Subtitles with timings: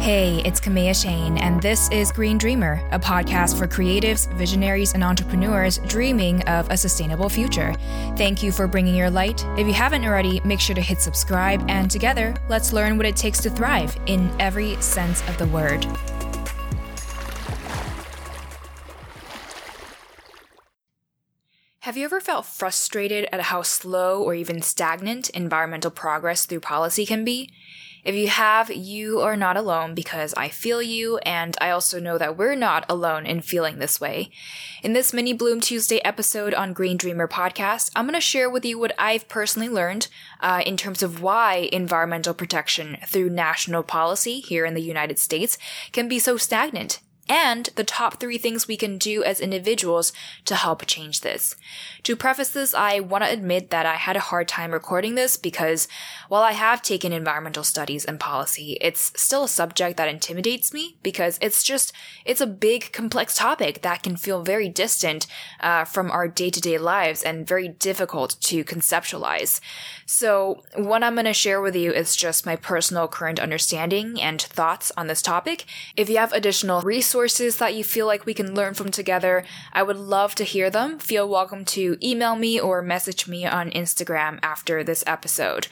[0.00, 5.04] Hey, it's Kamea Chayne, and this is Green Dreamer, a podcast for creatives, visionaries, and
[5.04, 7.74] entrepreneurs dreaming of a sustainable future.
[8.16, 9.44] Thank you for bringing your light.
[9.58, 13.16] If you haven't already, make sure to hit subscribe, and together, let's learn what it
[13.16, 15.84] takes to thrive in every sense of the word.
[21.80, 27.04] Have you ever felt frustrated at how slow or even stagnant environmental progress through policy
[27.04, 27.50] can be?
[28.04, 32.16] If you have, you are not alone because I feel you, and I also know
[32.16, 34.30] that we're not alone in feeling this way.
[34.82, 38.64] In this mini Bloom Tuesday episode on Green Dreamer podcast, I'm going to share with
[38.64, 40.08] you what I've personally learned
[40.40, 45.58] uh, in terms of why environmental protection through national policy here in the United States
[45.92, 50.12] can be so stagnant and the top three things we can do as individuals
[50.46, 51.54] to help change this.
[52.04, 55.36] To preface this, I want to admit that I had a hard time recording this
[55.36, 55.88] because
[56.28, 60.96] while I have taken environmental studies and policy, it's still a subject that intimidates me
[61.02, 61.92] because it's just,
[62.24, 65.26] it's a big, complex topic that can feel very distant
[65.60, 69.60] uh, from our day to day lives and very difficult to conceptualize.
[70.06, 74.40] So, what I'm going to share with you is just my personal current understanding and
[74.40, 75.66] thoughts on this topic.
[75.96, 79.82] If you have additional resources that you feel like we can learn from together, I
[79.82, 81.00] would love to hear them.
[81.00, 85.66] Feel welcome to email me or message me on Instagram after this episode.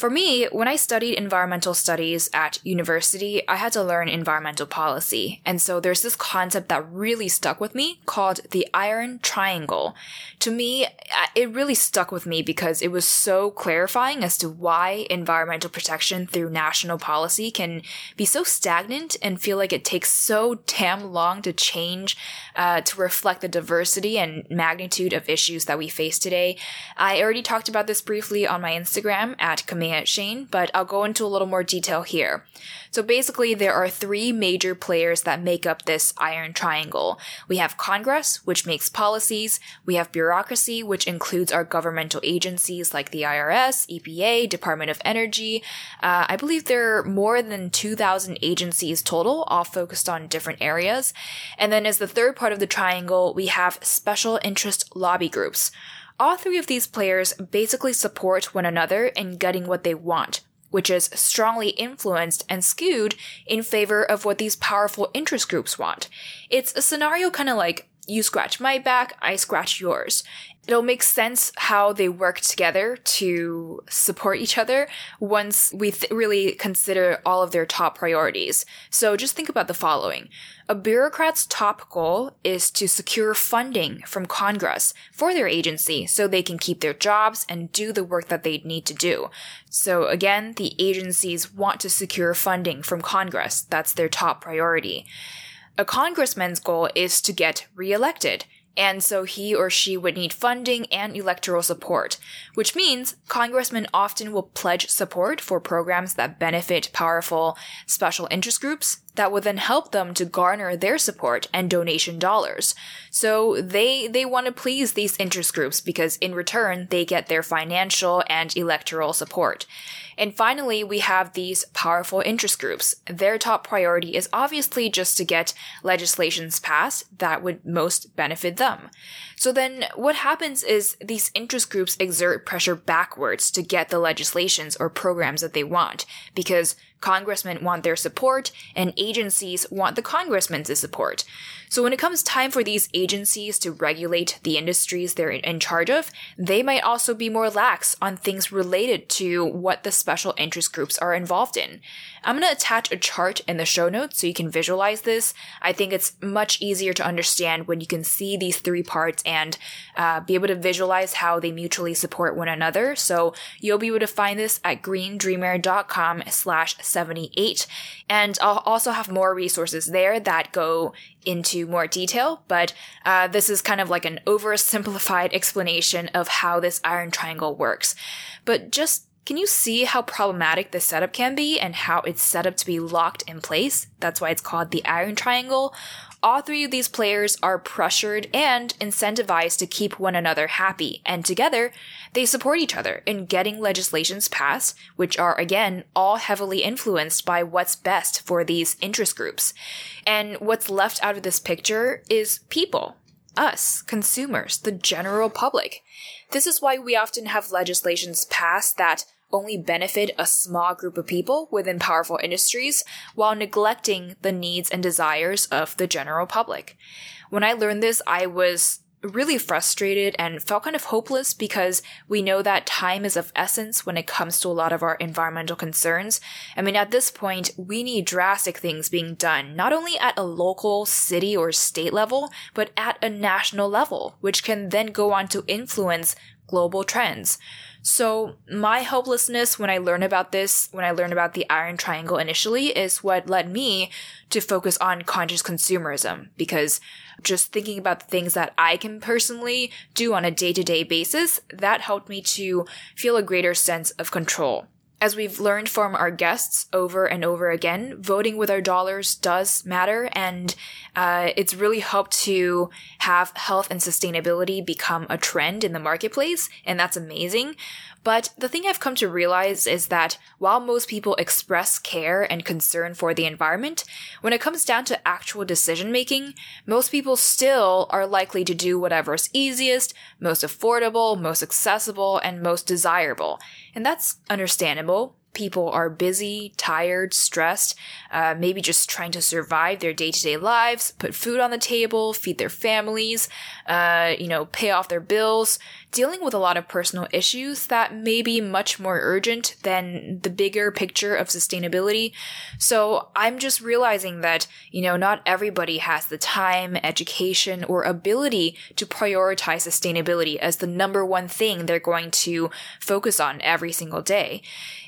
[0.00, 5.42] For me, when I studied environmental studies at university, I had to learn environmental policy.
[5.44, 9.94] And so there's this concept that really stuck with me called the iron triangle.
[10.38, 10.86] To me,
[11.34, 16.26] it really stuck with me because it was so clarifying as to why environmental protection
[16.26, 17.82] through national policy can
[18.16, 22.16] be so stagnant and feel like it takes so damn long to change
[22.56, 26.56] uh, to reflect the diversity and magnitude of issues that we face today.
[26.96, 31.04] I already talked about this briefly on my Instagram at Kamea Chayne, but I'll go
[31.04, 32.44] into a little more detail here.
[32.90, 37.20] So basically, there are three major players that make up this iron triangle.
[37.48, 39.60] We have Congress, which makes policies.
[39.86, 45.62] We have bureaucracy, which includes our governmental agencies like the IRS, EPA, Department of Energy.
[46.02, 51.14] Uh, I believe there are more than 2,000 agencies total, all focused on different areas.
[51.58, 55.70] And then as the third part of the triangle, we have special interest lobby groups.
[56.20, 60.90] All three of these players basically support one another in getting what they want, which
[60.90, 63.14] is strongly influenced and skewed
[63.46, 66.10] in favor of what these powerful interest groups want.
[66.50, 70.24] It's a scenario kind of like you scratch my back, I scratch yours
[70.70, 74.86] it'll make sense how they work together to support each other
[75.18, 78.64] once we th- really consider all of their top priorities.
[78.90, 80.28] So just think about the following.
[80.68, 86.42] A bureaucrat's top goal is to secure funding from Congress for their agency so they
[86.42, 89.30] can keep their jobs and do the work that they need to do.
[89.70, 93.62] So again, the agencies want to secure funding from Congress.
[93.62, 95.06] That's their top priority.
[95.80, 98.44] A congressman's goal is to get reelected
[98.76, 102.18] and so he or she would need funding and electoral support,
[102.52, 107.56] which means congressmen often will pledge support for programs that benefit powerful
[107.86, 112.74] special interest groups, that would then help them to garner their support and donation dollars.
[113.10, 117.42] So they they want to please these interest groups because in return they get their
[117.42, 119.66] financial and electoral support.
[120.20, 122.94] And finally, we have these powerful interest groups.
[123.06, 128.90] Their top priority is obviously just to get legislations passed that would most benefit them.
[129.36, 134.76] So then what happens is these interest groups exert pressure backwards to get the legislations
[134.76, 136.04] or programs that they want
[136.34, 141.24] because congressmen want their support and agencies want the congressmen's support.
[141.70, 145.88] So when it comes time for these agencies to regulate the industries they're in charge
[145.88, 150.72] of, they might also be more lax on things related to what the special interest
[150.72, 151.80] groups are involved in.
[152.24, 155.32] I'm going to attach a chart in the show notes so you can visualize this.
[155.62, 159.56] I think it's much easier to understand when you can see these three parts and
[159.96, 162.96] uh, be able to visualize how they mutually support one another.
[162.96, 167.66] So you'll be able to find this at greendreamer.com slash 78.
[168.08, 170.92] And I'll also have more resources there that go
[171.24, 172.72] into more detail, but
[173.04, 177.94] uh, this is kind of like an oversimplified explanation of how this iron triangle works.
[178.44, 182.46] But just can you see how problematic this setup can be and how it's set
[182.46, 183.86] up to be locked in place?
[184.00, 185.74] That's why it's called the iron triangle.
[186.22, 191.24] All three of these players are pressured and incentivized to keep one another happy, and
[191.24, 191.72] together,
[192.12, 197.42] they support each other in getting legislations passed, which are again all heavily influenced by
[197.42, 199.54] what's best for these interest groups.
[200.06, 202.96] And what's left out of this picture is people.
[203.36, 205.82] Us, consumers, the general public.
[206.30, 211.06] This is why we often have legislations passed that only benefit a small group of
[211.06, 212.82] people within powerful industries
[213.14, 216.76] while neglecting the needs and desires of the general public.
[217.30, 222.20] When I learned this, I was really frustrated and felt kind of hopeless because we
[222.22, 225.56] know that time is of essence when it comes to a lot of our environmental
[225.56, 226.20] concerns.
[226.56, 230.22] I mean, at this point, we need drastic things being done, not only at a
[230.22, 235.28] local, city, or state level, but at a national level, which can then go on
[235.28, 236.14] to influence
[236.50, 237.38] global trends.
[237.82, 242.18] So my hopelessness when I learned about this, when I learned about the iron triangle
[242.18, 243.90] initially is what led me
[244.28, 246.80] to focus on conscious consumerism because
[247.22, 250.82] just thinking about the things that I can personally do on a day to day
[250.82, 252.66] basis, that helped me to
[252.96, 254.66] feel a greater sense of control.
[255.02, 259.64] As we've learned from our guests over and over again, voting with our dollars does
[259.64, 260.54] matter, and
[260.94, 262.68] uh, it's really helped to
[262.98, 267.56] have health and sustainability become a trend in the marketplace, and that's amazing.
[268.02, 272.44] But the thing I've come to realize is that while most people express care and
[272.44, 273.84] concern for the environment,
[274.22, 276.34] when it comes down to actual decision making,
[276.66, 282.66] most people still are likely to do whatever's easiest, most affordable, most accessible, and most
[282.66, 283.38] desirable.
[283.74, 287.76] And that's understandable people are busy, tired, stressed,
[288.10, 291.58] uh, maybe just trying to survive their day to day lives, put food on the
[291.58, 293.28] table, feed their families,
[293.66, 295.58] uh, you know, pay off their bills,
[295.92, 300.30] dealing with a lot of personal issues that may be much more urgent than the
[300.30, 302.12] bigger picture of sustainability.
[302.58, 308.56] So I'm just realizing that, you know, not everybody has the time, education, or ability
[308.76, 312.50] to prioritize sustainability as the number one thing they're going to
[312.80, 314.42] focus on every single day.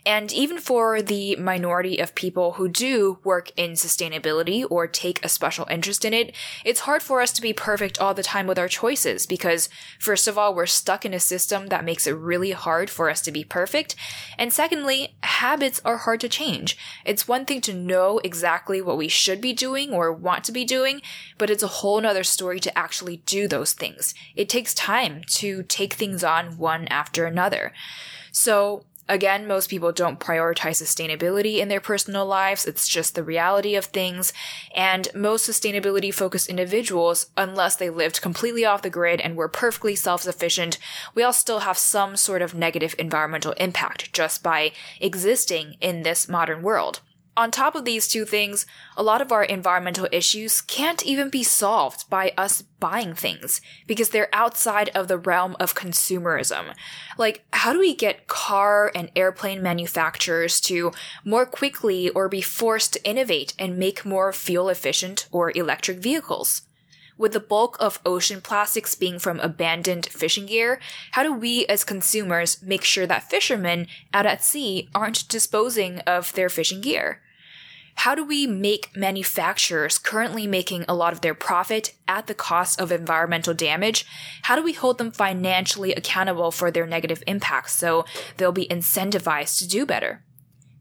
[0.05, 5.29] And even for the minority of people who do work in sustainability or take a
[5.29, 6.35] special interest in it,
[6.65, 9.69] it's hard for us to be perfect all the time with our choices because,
[9.99, 13.21] first of all, we're stuck in a system that makes it really hard for us
[13.23, 13.95] to be perfect.
[14.39, 16.77] And secondly, habits are hard to change.
[17.05, 20.65] It's one thing to know exactly what we should be doing or want to be
[20.65, 21.03] doing,
[21.39, 24.15] but it's a whole nother story to actually do those things.
[24.37, 27.73] It takes time to take things on one after another.
[28.33, 32.65] So Again, most people don't prioritize sustainability in their personal lives.
[32.65, 34.33] It's just the reality of things.
[34.75, 39.97] And most sustainability focused individuals, unless they lived completely off the grid and were perfectly
[39.97, 40.79] self sufficient,
[41.15, 46.27] we all still have some sort of negative environmental impact just by existing in this
[46.27, 47.01] modern world.
[47.35, 51.43] On top of these two things, a lot of our environmental issues can't even be
[51.43, 56.75] solved by us buying things because they're outside of the realm of consumerism.
[57.17, 60.93] Like, how do we get car and airplane manufacturers to
[61.25, 66.63] more quickly or be forced to innovate and make more fuel efficient or electric vehicles?
[67.17, 70.81] With the bulk of ocean plastics being from abandoned fishing gear,
[71.13, 76.35] how do we as consumers make sure that fishermen out at sea aren't disposing of
[76.35, 77.22] their fishing gear?
[77.97, 82.81] How do we make manufacturers currently making a lot of their profit at the cost
[82.81, 84.07] of environmental damage?
[84.43, 88.05] How do we hold them financially accountable for their negative impacts so
[88.37, 90.25] they'll be incentivized to do better?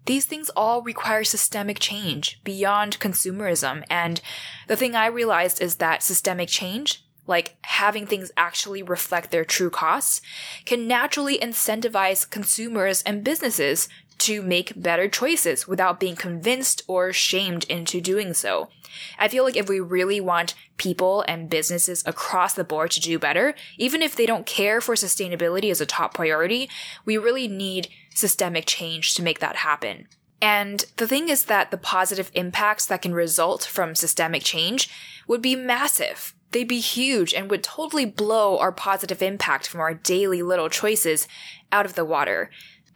[0.06, 3.84] these things all require systemic change beyond consumerism.
[3.90, 4.22] And
[4.68, 9.70] the thing I realized is that systemic change, like having things actually reflect their true
[9.70, 10.22] costs,
[10.66, 13.88] can naturally incentivize consumers and businesses
[14.22, 18.70] to make better choices without being convinced or shamed into doing so.
[19.18, 23.18] I feel like if we really want people and businesses across the board to do
[23.18, 26.70] better, even if they don't care for sustainability as a top priority,
[27.06, 30.08] we really need systemic change to make that happen.
[30.42, 34.90] And the thing is that the positive impacts that can result from systemic change
[35.28, 36.34] would be massive.
[36.52, 41.28] They'd be huge and would totally blow our positive impact from our daily little choices
[41.72, 42.50] out of the water.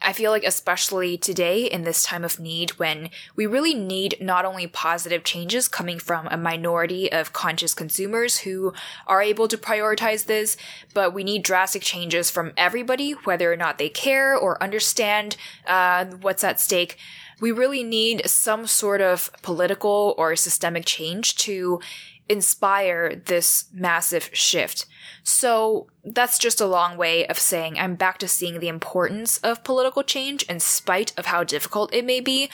[0.05, 4.45] I feel like, especially today in this time of need, when we really need not
[4.45, 8.71] only positive changes coming from a minority of conscious consumers who
[9.07, 10.57] are able to prioritize this,
[10.93, 16.05] but we need drastic changes from everybody, whether or not they care or understand uh,
[16.05, 16.97] what's at stake.
[17.41, 21.79] We really need some sort of political or systemic change to
[22.27, 24.85] inspire this massive shift.
[25.23, 29.63] So that's just a long way of saying I'm back to seeing the importance of
[29.63, 32.49] political change in spite of how difficult it may be.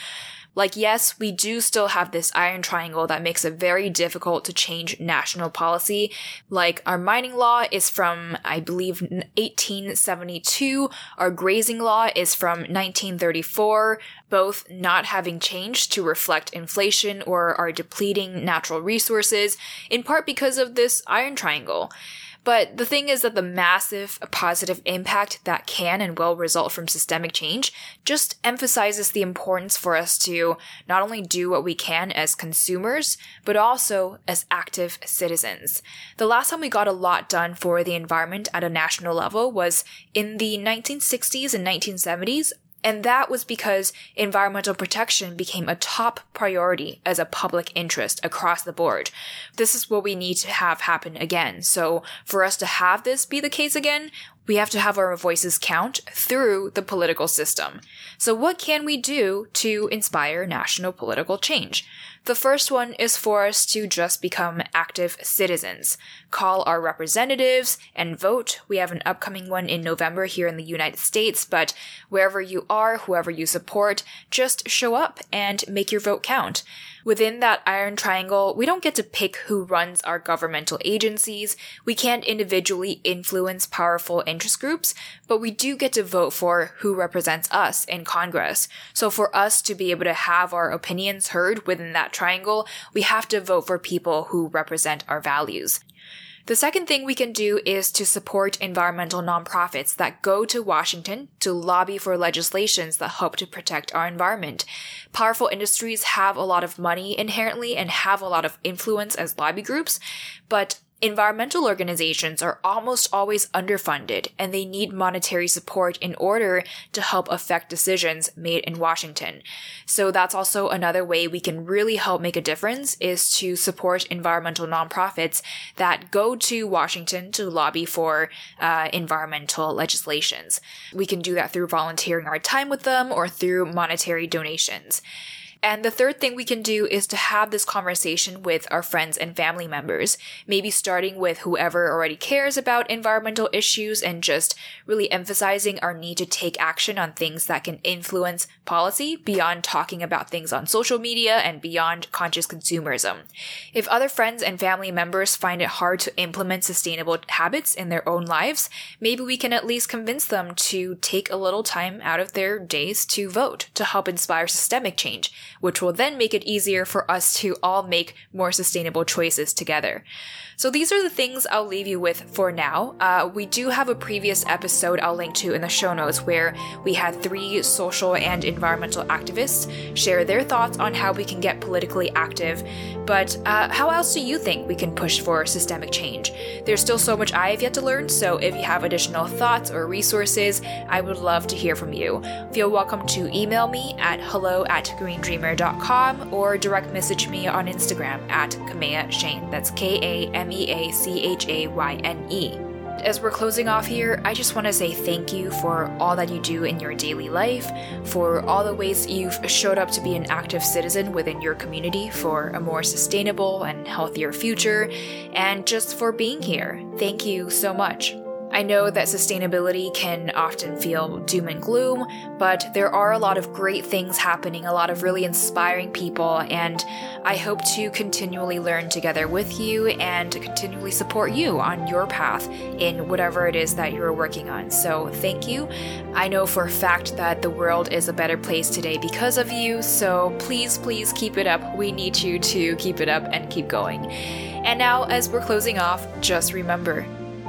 [0.53, 4.53] Like, yes, we do still have this iron triangle that makes it very difficult to
[4.53, 6.11] change national policy.
[6.49, 10.89] Like, our mining law is from, I believe, 1872.
[11.17, 17.71] Our grazing law is from 1934, both not having changed to reflect inflation or our
[17.71, 19.55] depleting natural resources,
[19.89, 21.91] in part because of this iron triangle.
[22.43, 26.87] But the thing is that the massive positive impact that can and will result from
[26.87, 27.71] systemic change
[28.03, 30.57] just emphasizes the importance for us to
[30.87, 35.83] not only do what we can as consumers, but also as active citizens.
[36.17, 39.51] The last time we got a lot done for the environment at a national level
[39.51, 39.83] was
[40.15, 46.99] in the 1960s and 1970s and that was because environmental protection became a top priority
[47.05, 49.11] as a public interest across the board.
[49.57, 51.61] This is what we need to have happen again.
[51.61, 54.11] So for us to have this be the case again,
[54.47, 57.81] we have to have our voices count through the political system.
[58.17, 61.87] So what can we do to inspire national political change?
[62.25, 65.97] The first one is for us to just become active citizens.
[66.29, 68.61] Call our representatives and vote.
[68.67, 71.73] We have an upcoming one in November here in the United States, but
[72.09, 76.61] wherever you are, whoever you support, just show up and make your vote count.
[77.03, 81.57] Within that iron triangle, we don't get to pick who runs our governmental agencies.
[81.83, 84.93] We can't individually influence powerful interest groups,
[85.27, 88.67] but we do get to vote for who represents us in Congress.
[88.93, 93.01] So for us to be able to have our opinions heard within that triangle, we
[93.01, 95.79] have to vote for people who represent our values.
[96.45, 101.27] The second thing we can do is to support environmental nonprofits that go to Washington
[101.39, 104.65] to lobby for legislations that help to protect our environment.
[105.13, 109.37] Powerful industries have a lot of money inherently and have a lot of influence as
[109.37, 109.99] lobby groups,
[110.49, 117.01] but Environmental organizations are almost always underfunded and they need monetary support in order to
[117.01, 119.41] help affect decisions made in Washington.
[119.87, 124.05] So that's also another way we can really help make a difference is to support
[124.05, 125.41] environmental nonprofits
[125.77, 128.29] that go to Washington to lobby for
[128.59, 130.61] uh, environmental legislations.
[130.93, 135.01] We can do that through volunteering our time with them or through monetary donations.
[135.63, 139.15] And the third thing we can do is to have this conversation with our friends
[139.15, 144.55] and family members, maybe starting with whoever already cares about environmental issues and just
[144.87, 150.01] really emphasizing our need to take action on things that can influence policy beyond talking
[150.01, 153.17] about things on social media and beyond conscious consumerism.
[153.71, 158.07] If other friends and family members find it hard to implement sustainable habits in their
[158.09, 158.67] own lives,
[158.99, 162.57] maybe we can at least convince them to take a little time out of their
[162.57, 167.09] days to vote to help inspire systemic change which will then make it easier for
[167.09, 170.03] us to all make more sustainable choices together.
[170.57, 172.95] So these are the things I'll leave you with for now.
[172.99, 176.55] Uh, we do have a previous episode I'll link to in the show notes where
[176.83, 181.61] we had three social and environmental activists share their thoughts on how we can get
[181.61, 182.63] politically active.
[183.05, 186.31] But uh, how else do you think we can push for systemic change?
[186.65, 189.71] There's still so much I have yet to learn, so if you have additional thoughts
[189.71, 192.21] or resources, I would love to hear from you.
[192.51, 195.50] Feel welcome to email me at hello at greendreamer.com
[196.31, 199.49] or direct message me on Instagram at Kamea Chayne.
[199.51, 202.57] That's K A M E A C H A Y N E.
[203.03, 206.29] As we're closing off here, I just want to say thank you for all that
[206.29, 207.71] you do in your daily life,
[208.03, 212.11] for all the ways you've showed up to be an active citizen within your community
[212.11, 214.91] for a more sustainable and healthier future,
[215.33, 216.79] and just for being here.
[216.97, 218.15] Thank you so much.
[218.51, 222.05] I know that sustainability can often feel doom and gloom,
[222.37, 226.41] but there are a lot of great things happening, a lot of really inspiring people,
[226.49, 226.83] and
[227.23, 232.49] I hope to continually learn together with you and continually support you on your path
[232.49, 234.69] in whatever it is that you're working on.
[234.69, 235.69] So, thank you.
[236.13, 239.49] I know for a fact that the world is a better place today because of
[239.49, 241.77] you, so please, please keep it up.
[241.77, 244.07] We need you to keep it up and keep going.
[244.07, 247.05] And now, as we're closing off, just remember